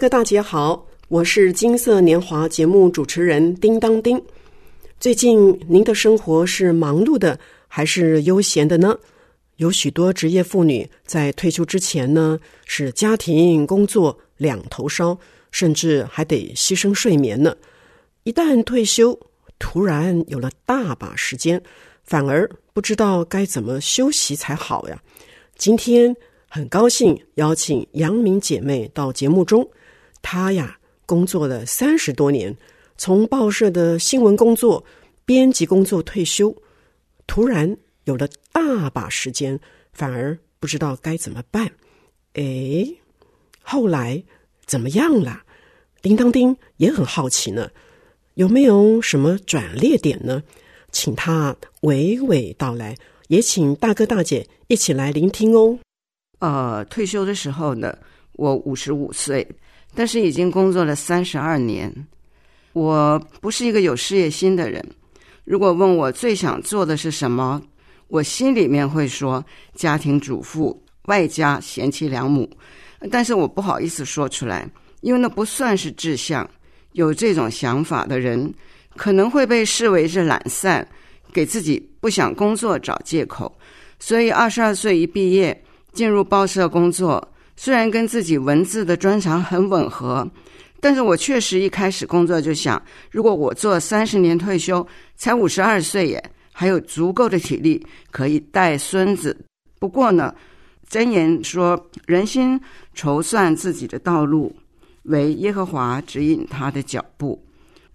[0.00, 4.18] 各位大姐好，我是金色年华节目主持人叮当叮。
[4.98, 8.98] 最近您的生活是忙碌的还是悠闲的呢？
[9.56, 15.18] 有许多职业妇女在退休之前呢，是家庭工作两头烧，
[15.50, 17.54] 甚至还得牺牲睡眠呢。
[18.22, 19.20] 一旦退休，
[19.58, 21.62] 突然有了大把时间，
[22.04, 24.98] 反而不知道该怎么休息才好呀。
[25.58, 26.16] 今天
[26.48, 29.70] 很高兴邀请杨明姐妹到节目中。
[30.22, 32.56] 他呀，工作了三十多年，
[32.96, 34.84] 从报社的新闻工作、
[35.24, 36.54] 编辑工作退休，
[37.26, 39.58] 突然有了大把时间，
[39.92, 41.70] 反而不知道该怎么办。
[42.34, 42.86] 哎，
[43.62, 44.22] 后来
[44.66, 45.42] 怎么样了？
[46.02, 47.70] 叮当叮也很好奇呢，
[48.34, 50.42] 有没有什么转捩点呢？
[50.92, 52.96] 请他娓娓道来，
[53.28, 55.78] 也请大哥大姐一起来聆听哦。
[56.38, 57.96] 呃，退休的时候呢，
[58.32, 59.46] 我五十五岁。
[59.94, 61.92] 但是已经工作了三十二年，
[62.72, 64.84] 我不是一个有事业心的人。
[65.44, 67.60] 如果问我最想做的是什么，
[68.08, 72.48] 我心里面会说家庭主妇外加贤妻良母，
[73.10, 74.68] 但是我不好意思说出来，
[75.00, 76.48] 因为那不算是志向。
[76.92, 78.52] 有这种想法的人，
[78.96, 80.86] 可能会被视为是懒散，
[81.32, 83.56] 给自己不想工作找借口。
[84.00, 87.29] 所以二十二岁一毕业，进入报社工作。
[87.62, 90.26] 虽然跟自己文字的专长很吻合，
[90.80, 94.84] 但是我确实一开始工作就想，如果我做三十年退休，
[95.14, 99.36] 才五十二岁耶，还有足够的体力可以带孙子。
[99.78, 100.34] 不过呢，
[100.88, 102.58] 箴言说，人心
[102.94, 104.56] 筹算自己的道路，
[105.02, 107.44] 为耶和华指引他的脚步。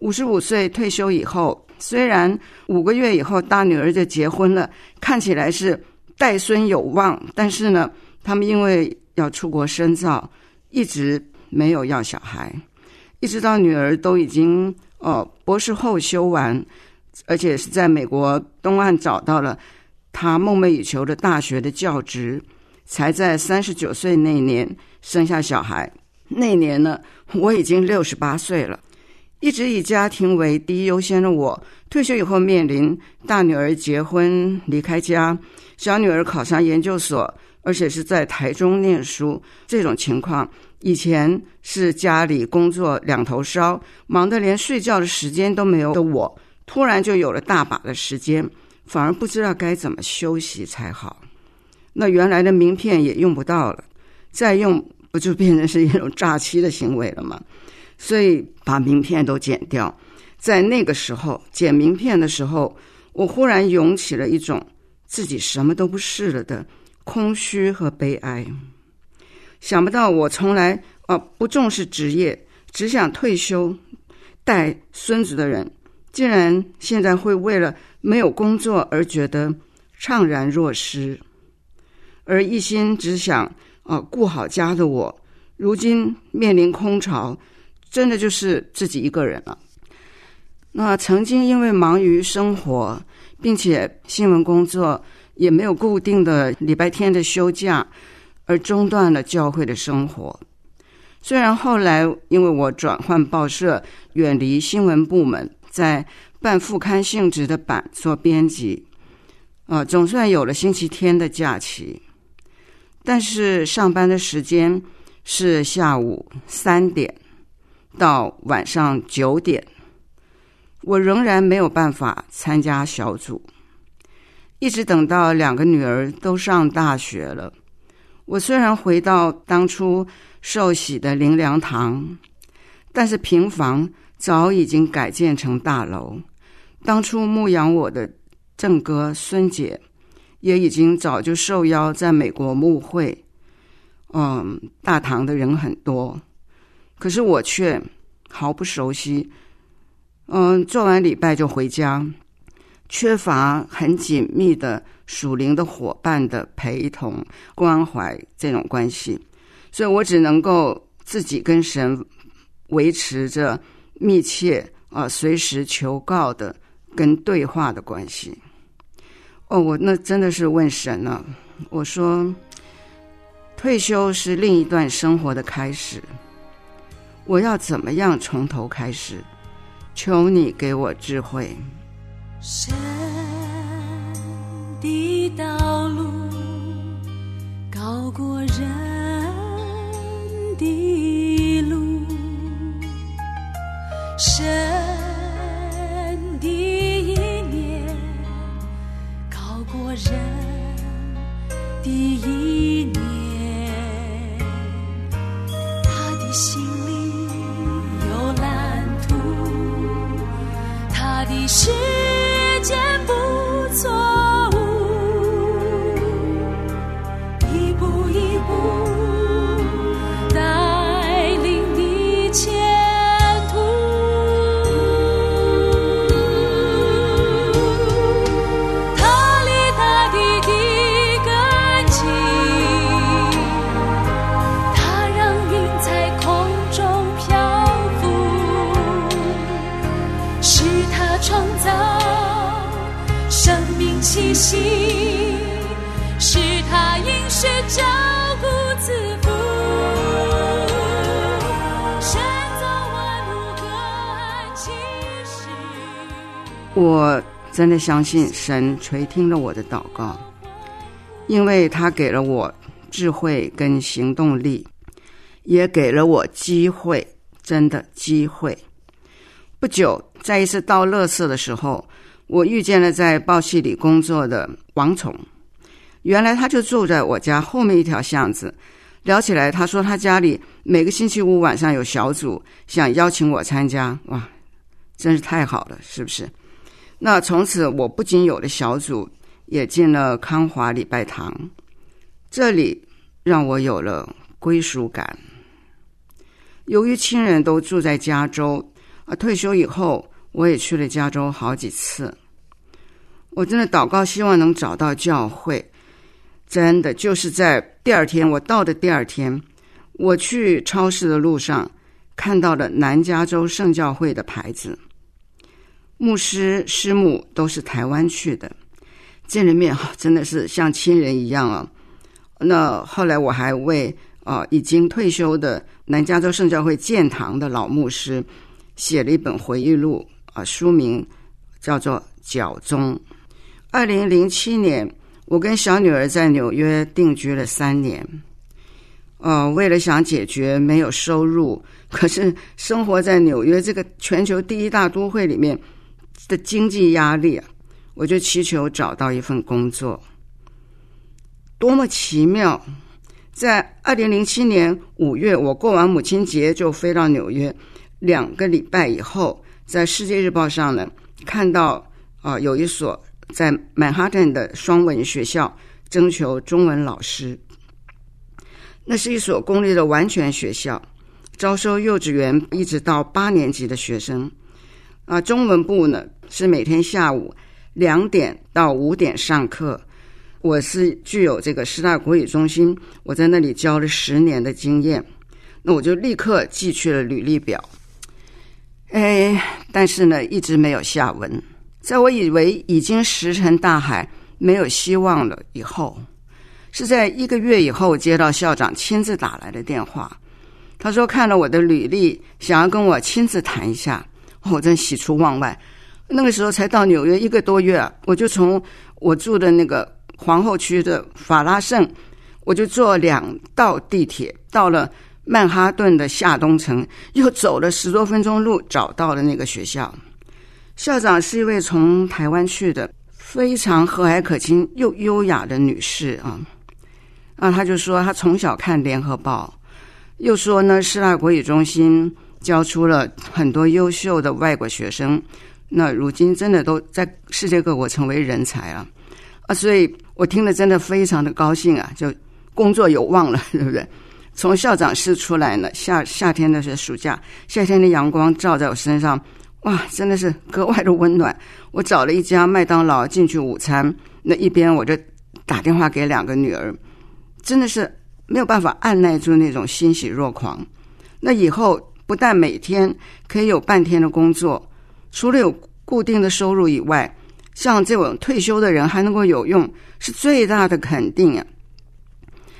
[0.00, 4.68] 五十五岁退休以后，虽然五个月以后大女儿就结婚了，
[5.00, 5.82] 看起来是
[6.18, 7.90] 带孙有望，但是呢，
[8.22, 10.28] 他们因为要出国深造，
[10.70, 12.54] 一直没有要小孩，
[13.20, 16.64] 一直到女儿都已经哦博士后修完，
[17.26, 19.58] 而且是在美国东岸找到了
[20.12, 22.42] 她梦寐以求的大学的教职，
[22.84, 24.68] 才在三十九岁那年
[25.00, 25.90] 生下小孩。
[26.28, 27.00] 那年呢，
[27.34, 28.80] 我已经六十八岁了。
[29.40, 35.38] 一直以家庭为第一优先的我，退休以后面临大女儿结婚离开家，
[35.76, 37.32] 小女儿考上研究所。
[37.64, 40.48] 而且是在台中念书，这种情况
[40.80, 48.48] 以前是家里工作两头烧，忙得连睡觉的时间都没有的我，突然就有了大把的时间，
[48.84, 51.22] 反而不知道该怎么休息才好。
[51.94, 53.82] 那原来的名片也用不到了，
[54.30, 57.40] 再用不就变成是一种诈欺的行为了吗？
[57.96, 59.96] 所以把名片都剪掉。
[60.36, 62.76] 在那个时候剪名片的时候，
[63.14, 64.60] 我忽然涌起了一种
[65.06, 66.66] 自己什么都不是了的。
[67.04, 68.46] 空虚和悲哀，
[69.60, 73.76] 想不到我从来啊不重视职业，只想退休
[74.42, 75.70] 带孙子的人，
[76.12, 79.54] 竟然现在会为了没有工作而觉得
[80.00, 81.20] 怅然若失，
[82.24, 85.14] 而一心只想啊顾好家的我，
[85.56, 87.38] 如今面临空巢，
[87.90, 89.58] 真的就是自己一个人了。
[90.72, 93.00] 那曾经因为忙于生活，
[93.42, 95.04] 并且新闻工作。
[95.34, 97.86] 也没有固定的礼拜天的休假，
[98.46, 100.38] 而中断了教会的生活。
[101.20, 106.06] 虽然后来因为我转换报社，远离新闻部门，在
[106.40, 108.86] 半副刊性质的版做编辑，
[109.66, 112.02] 啊，总算有了星期天的假期。
[113.02, 114.82] 但是上班的时间
[115.24, 117.14] 是下午三点
[117.98, 119.66] 到晚上九点，
[120.82, 123.42] 我仍然没有办法参加小组。
[124.64, 127.52] 一直等到两个女儿都上大学了，
[128.24, 130.06] 我虽然回到当初
[130.40, 132.16] 受洗的灵粮堂，
[132.90, 136.18] 但是平房早已经改建成大楼。
[136.82, 138.10] 当初牧养我的
[138.56, 139.78] 正哥孙姐，
[140.40, 143.22] 也已经早就受邀在美国牧会。
[144.14, 146.18] 嗯，大堂的人很多，
[146.98, 147.78] 可是我却
[148.30, 149.30] 毫不熟悉。
[150.28, 152.06] 嗯，做完礼拜就回家。
[152.94, 159.20] 缺乏很紧密的属灵的伙伴的陪同关怀这种关系，
[159.72, 162.00] 所以我只能够自己跟神
[162.68, 163.60] 维持着
[163.94, 166.54] 密切啊，随时求告的
[166.94, 168.38] 跟对话的关系。
[169.48, 171.24] 哦，我那真的是问神了，
[171.70, 172.32] 我说
[173.56, 176.00] 退休是另一段生活的开始，
[177.24, 179.18] 我要怎么样从头开始？
[179.96, 181.56] 求你给我智慧。
[182.46, 182.74] 神
[184.78, 186.12] 的道路
[187.72, 188.58] 高过人
[190.58, 192.04] 的路，
[194.18, 194.44] 神
[196.38, 197.14] 的意
[197.50, 197.82] 念
[199.30, 200.12] 高过人
[201.82, 202.43] 的意
[256.74, 257.22] 我
[257.52, 260.18] 真的相信神垂听了我的祷告，
[261.28, 262.52] 因为他给了我
[262.90, 264.66] 智慧跟行动力，
[265.44, 267.06] 也给了我机会，
[267.44, 268.58] 真的机会。
[269.60, 271.88] 不久，在一次倒垃圾的时候，
[272.26, 275.16] 我遇见了在报系里工作的王宠。
[276.02, 278.52] 原来他就住在我家后面一条巷子。
[279.04, 283.96] 聊起来，他说他家里每个星期五晚上有小组，想邀请我参加。
[284.06, 284.28] 哇，
[284.96, 286.28] 真是太好了，是不是？
[287.06, 289.06] 那从此，我不仅有了小组，
[289.44, 291.38] 也进了康华礼拜堂，
[292.30, 292.82] 这里
[293.22, 295.18] 让我有了归属感。
[296.64, 298.72] 由于亲人都住在加州，
[299.04, 302.16] 啊，退休以后我也去了加州好几次。
[303.32, 305.62] 我真的祷告，希望能找到教会。
[306.48, 309.38] 真的就是在第二天，我到的第二天，
[309.92, 311.70] 我去超市的路上
[312.16, 314.78] 看到了南加州圣教会的牌子。
[316.04, 318.54] 牧师师母都是台湾去的，
[319.26, 321.66] 见了面哈，真的是像亲人一样啊。
[322.38, 328.22] 那后来我还为啊已经退休的南加州圣教会建堂的老牧师
[328.76, 331.04] 写了一本回忆录啊，书名
[331.58, 332.94] 叫做《脚踪》。
[333.70, 334.88] 二零零七年，
[335.24, 338.06] 我跟小女儿在纽约定居了三年。
[339.18, 345.58] 呃，为了想解决没有收入，可是生活在纽约这个全球第一大都会里面
[346.28, 347.40] 的经济压力，
[347.94, 350.02] 我就祈求找到一份工作。
[351.58, 352.60] 多么奇妙！
[353.32, 357.54] 在二零零七年五月，我过完母亲节就飞到纽约，
[357.98, 360.88] 两个礼拜以后，在《世界日报》上呢
[361.24, 361.84] 看到
[362.22, 365.56] 啊、有一所在曼哈顿的双文学校
[365.88, 367.38] 征求中文老师。
[368.84, 370.80] 那是一所公立的完全学校，
[371.36, 374.30] 招收幼稚园一直到八年级的学生。
[375.06, 377.34] 啊，中文部呢是每天下午
[377.72, 379.80] 两点到五点上课。
[380.40, 385.02] 我是具有这个师大国语中心，我在那里教了十年的经验，
[385.62, 387.62] 那我就立刻寄去了履历表。
[388.90, 391.42] 哎，但是呢，一直没有下文。
[391.80, 395.98] 在我以为已经石沉大海、没有希望了以后，
[396.72, 400.14] 是在一个月以后接到校长亲自打来的电话，
[400.78, 404.06] 他说看了我的履历，想要跟我亲自谈一下。
[404.50, 405.58] 我真喜出望外。
[406.08, 408.62] 那个时候才到纽约一个多月啊，我就从
[408.96, 411.88] 我住的那个皇后区的法拉盛，
[412.44, 414.90] 我就坐两道地铁到了
[415.24, 419.92] 曼哈顿的下东城，又走了十多分钟路找到了那个学校。
[420.76, 426.38] 校长是一位从台湾去的非常和蔼可亲又优雅的女士啊。
[427.36, 429.52] 啊，她就说她从小看《联合报》，
[430.18, 435.20] 又说呢，师大国语中心教出了很多优秀的外国学生，
[435.76, 438.86] 那如今真的都在世界各国成为人才了
[439.48, 439.54] 啊！
[439.54, 442.14] 所以我听了真的非常的高兴啊，就
[442.54, 443.84] 工作有望了， 对不对？
[444.34, 449.20] 从校长室出来呢，夏夏天的是暑假，夏天的阳光照在我身上，
[449.62, 451.36] 哇，真的是格外的温暖。
[451.72, 454.96] 我找了一家麦当劳进去午餐，那一边我就
[455.44, 456.72] 打电话给两个女儿，
[457.42, 457.92] 真的是
[458.26, 460.64] 没有办法按耐住那种欣喜若狂。
[461.18, 462.94] 那以后不但每天
[463.26, 464.70] 可以有半天的工作，
[465.14, 465.54] 除了有
[465.84, 467.16] 固定的收入以外，
[467.54, 471.46] 像这种退休的人还能够有用，是最大的肯定啊！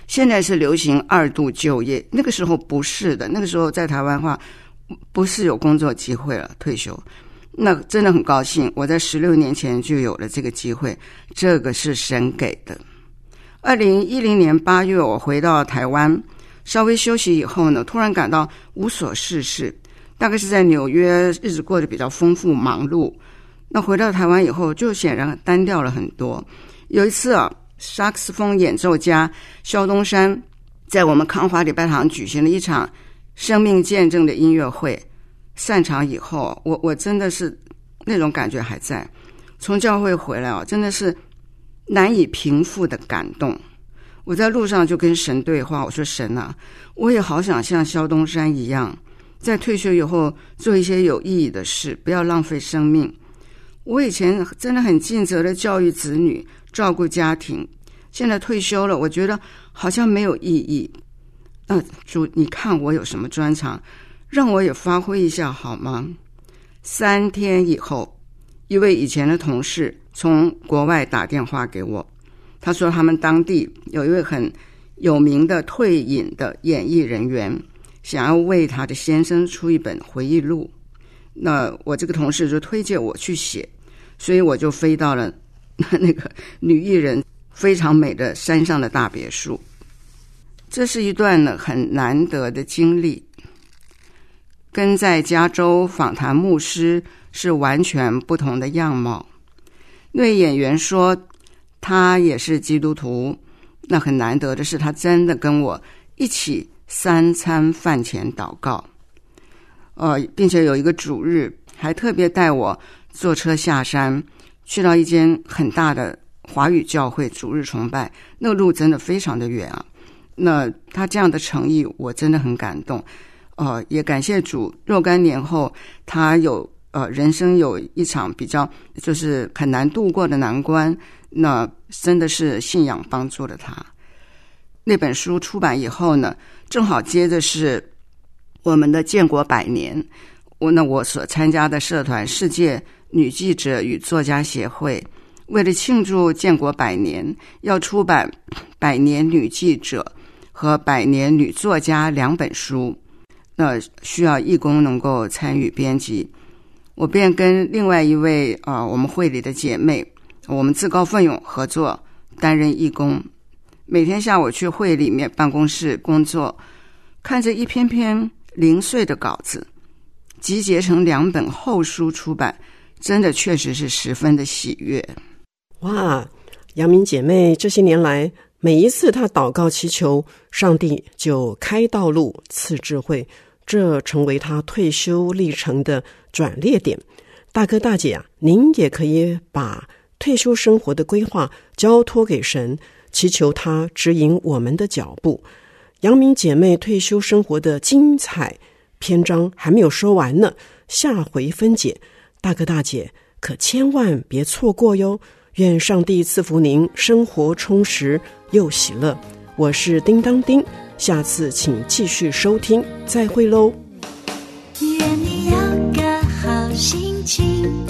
[0.06, 4.38] 现在是流行二度就业，那个时候不是的，那个时候在台湾话
[5.10, 6.96] 不是有工作机会了，退休，
[7.50, 8.72] 那真的很高兴。
[8.76, 10.96] 我在十六年前就有了这个机会，
[11.34, 12.78] 这个是神给的。
[13.62, 16.22] 二零一零年八月，我回到台湾，
[16.64, 19.76] 稍微休息以后呢，突然感到无所事事，
[20.24, 23.12] 大概是在纽约日子过得比较丰富忙碌。
[23.68, 26.42] 那回到台湾以后，就显然单调了很多。
[26.88, 27.54] 有一次啊。
[27.76, 29.30] 萨克斯风演奏家
[29.64, 30.42] 肖东山
[30.86, 32.88] 在我们康华礼拜堂举行了一场
[33.34, 34.98] 生命见证的音乐会。
[35.56, 37.54] 散场以后，我我真的是
[38.06, 39.06] 那种感觉还在。
[39.58, 41.14] 从教会回来啊，真的是
[41.86, 43.54] 难以平复的感动。
[44.22, 46.54] 我在路上就跟神对话，我说：“神啊，
[46.94, 48.96] 我也好想像肖东山一样，
[49.44, 53.14] 在退休以后做一些有意义的事，不要浪费生命。
[53.84, 57.64] 我以前真的很尽责的教育子女。”照顾家庭，
[58.10, 59.38] 现在退休了，我觉得
[59.70, 60.90] 好像没有意义。
[61.68, 63.80] 那主，你看我有什么专长，
[64.28, 66.04] 让我也发挥一下好吗？
[66.82, 68.18] 三天以后，
[68.66, 72.04] 一位以前的同事从国外打电话给我，
[72.60, 74.52] 他说他们当地有一位很
[74.96, 77.56] 有名的退隐的演艺人员，
[78.04, 80.70] 想要为他的先生出一本回忆录。
[81.32, 83.68] 那我这个同事就推荐我去写，
[84.16, 85.34] 所以我就飞到了。
[85.98, 86.30] 那个
[86.60, 89.60] 女艺人非常美的山上的大别墅，
[90.70, 93.20] 这是一段呢很难得的经历。
[94.70, 99.26] 跟在加州访谈牧师是完全不同的样貌。
[100.12, 101.16] 那位演员说
[101.80, 103.36] 他也是基督徒，
[103.88, 105.82] 那很难得的是他真的跟我
[106.14, 108.84] 一起三餐饭前祷告，
[109.94, 112.78] 呃，并且有一个主日还特别带我
[113.10, 114.22] 坐车下山。
[114.66, 119.84] 去到一间很大的华语教会主日崇拜，那路真的非常的远啊。
[120.36, 123.04] 那他这样的诚意，我真的很感动。
[123.56, 125.70] 呃，也感谢主，若干年后
[126.06, 128.66] 他有呃人生有一场比较
[129.02, 130.96] 就是很难度过的难关，
[131.28, 133.84] 那真的是信仰帮助了他。
[134.84, 136.36] 那本书出版以后呢，
[136.68, 137.92] 正好接着是
[138.62, 140.04] 我们的建国百年。
[140.58, 142.82] 我那我所参加的社团世界。
[143.16, 145.00] 女记者与作家协会
[145.46, 147.24] 为了庆祝建国百年，
[147.60, 148.28] 要出版
[148.76, 150.04] 《百年女记者》
[150.50, 152.98] 和《百年女作家》两本书，
[153.54, 156.28] 那需要义工能够参与编辑。
[156.96, 160.04] 我便跟另外一位啊，我们会里的姐妹，
[160.48, 162.02] 我们自告奋勇合作
[162.40, 163.22] 担任义工，
[163.86, 166.56] 每天下午去会里面办公室工作，
[167.22, 169.66] 看着一篇篇零碎的稿子
[170.40, 172.58] 集结成两本厚书出版。
[173.00, 175.06] 真的确实是十分的喜悦，
[175.80, 176.26] 哇！
[176.74, 183.28] 杨明姐妹这些年来，每一次她祷告祈求，上帝就开道路赐智慧，
[183.66, 186.98] 这成为她退休历程的转捩点。
[187.52, 189.86] 大哥大姐啊，您也可以把
[190.18, 192.78] 退休生活的规划交托给神，
[193.14, 195.42] 祈求他指引我们的脚步。
[196.00, 198.54] 杨明姐妹退休生活的精彩
[198.98, 200.52] 篇章还没有说完呢，
[200.88, 201.98] 下回分解。
[202.42, 205.18] 大哥大姐，可千万别错过哟！
[205.54, 209.16] 愿上帝赐福您，生活充实又喜乐。
[209.56, 210.62] 我是叮当叮，
[210.98, 213.72] 下次请继续收听，再会喽。
[214.80, 215.56] 愿你有
[215.92, 217.83] 个好心情，